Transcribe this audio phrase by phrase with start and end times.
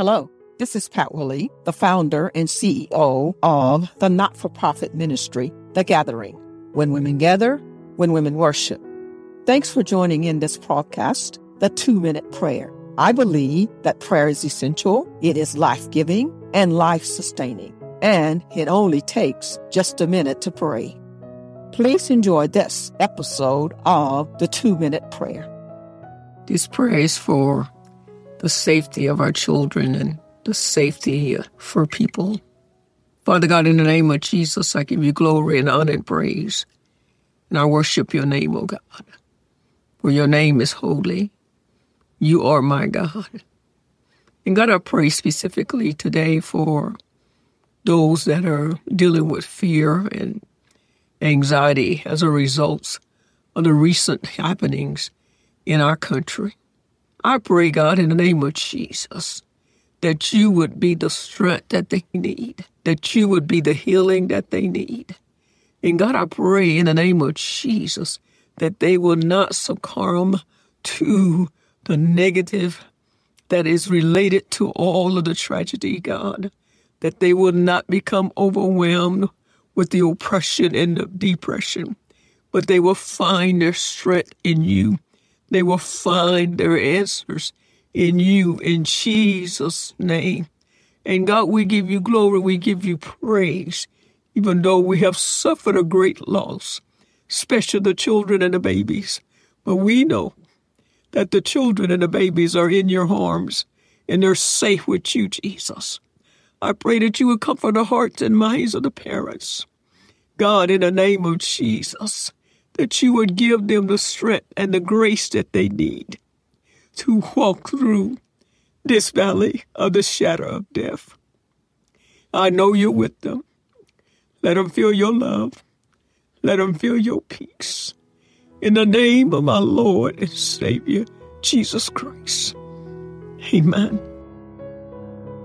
[0.00, 5.52] Hello, this is Pat Willie, the founder and CEO of the not for profit ministry,
[5.74, 6.36] The Gathering.
[6.72, 7.58] When women gather,
[7.96, 8.80] when women worship.
[9.44, 12.72] Thanks for joining in this podcast, The Two Minute Prayer.
[12.96, 18.68] I believe that prayer is essential, it is life giving and life sustaining, and it
[18.68, 20.98] only takes just a minute to pray.
[21.72, 25.46] Please enjoy this episode of The Two Minute Prayer.
[26.46, 27.68] This prayer is for
[28.40, 32.40] the safety of our children and the safety for people.
[33.24, 36.64] Father God, in the name of Jesus, I give you glory and honor and praise.
[37.50, 38.80] And I worship your name, O God.
[39.98, 41.30] For your name is holy.
[42.18, 43.28] You are my God.
[44.46, 46.96] And God, I pray specifically today for
[47.84, 50.42] those that are dealing with fear and
[51.20, 52.98] anxiety as a result
[53.54, 55.10] of the recent happenings
[55.66, 56.56] in our country.
[57.22, 59.42] I pray, God, in the name of Jesus,
[60.00, 64.28] that you would be the strength that they need, that you would be the healing
[64.28, 65.16] that they need.
[65.82, 68.18] And God, I pray in the name of Jesus
[68.56, 70.40] that they will not succumb
[70.82, 71.48] to
[71.84, 72.84] the negative
[73.48, 76.50] that is related to all of the tragedy, God,
[77.00, 79.28] that they will not become overwhelmed
[79.74, 81.96] with the oppression and the depression,
[82.52, 84.98] but they will find their strength in you
[85.50, 87.52] they will find their answers
[87.92, 90.46] in you in Jesus' name.
[91.04, 93.86] And God, we give you glory, we give you praise,
[94.34, 96.80] even though we have suffered a great loss,
[97.28, 99.20] especially the children and the babies.
[99.64, 100.34] But we know
[101.12, 103.66] that the children and the babies are in your arms
[104.08, 106.00] and they're safe with you, Jesus.
[106.62, 109.66] I pray that you would comfort the hearts and minds of the parents.
[110.36, 112.32] God, in the name of Jesus,
[112.74, 116.18] that you would give them the strength and the grace that they need
[116.96, 118.16] to walk through
[118.84, 121.16] this valley of the shadow of death.
[122.32, 123.44] I know you're with them.
[124.42, 125.64] Let them feel your love.
[126.42, 127.94] Let them feel your peace.
[128.62, 131.04] In the name of my Lord and Savior,
[131.42, 132.54] Jesus Christ.
[133.52, 134.00] Amen.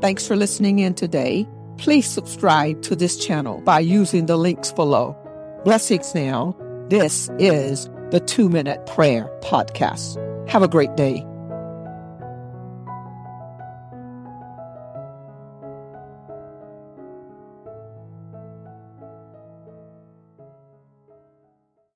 [0.02, 1.48] Thanks for listening in today.
[1.78, 5.16] Please subscribe to this channel by using the links below.
[5.64, 6.56] Blessings now
[6.90, 10.18] this is the Two Minute Prayer Podcast.
[10.50, 11.26] Have a great day.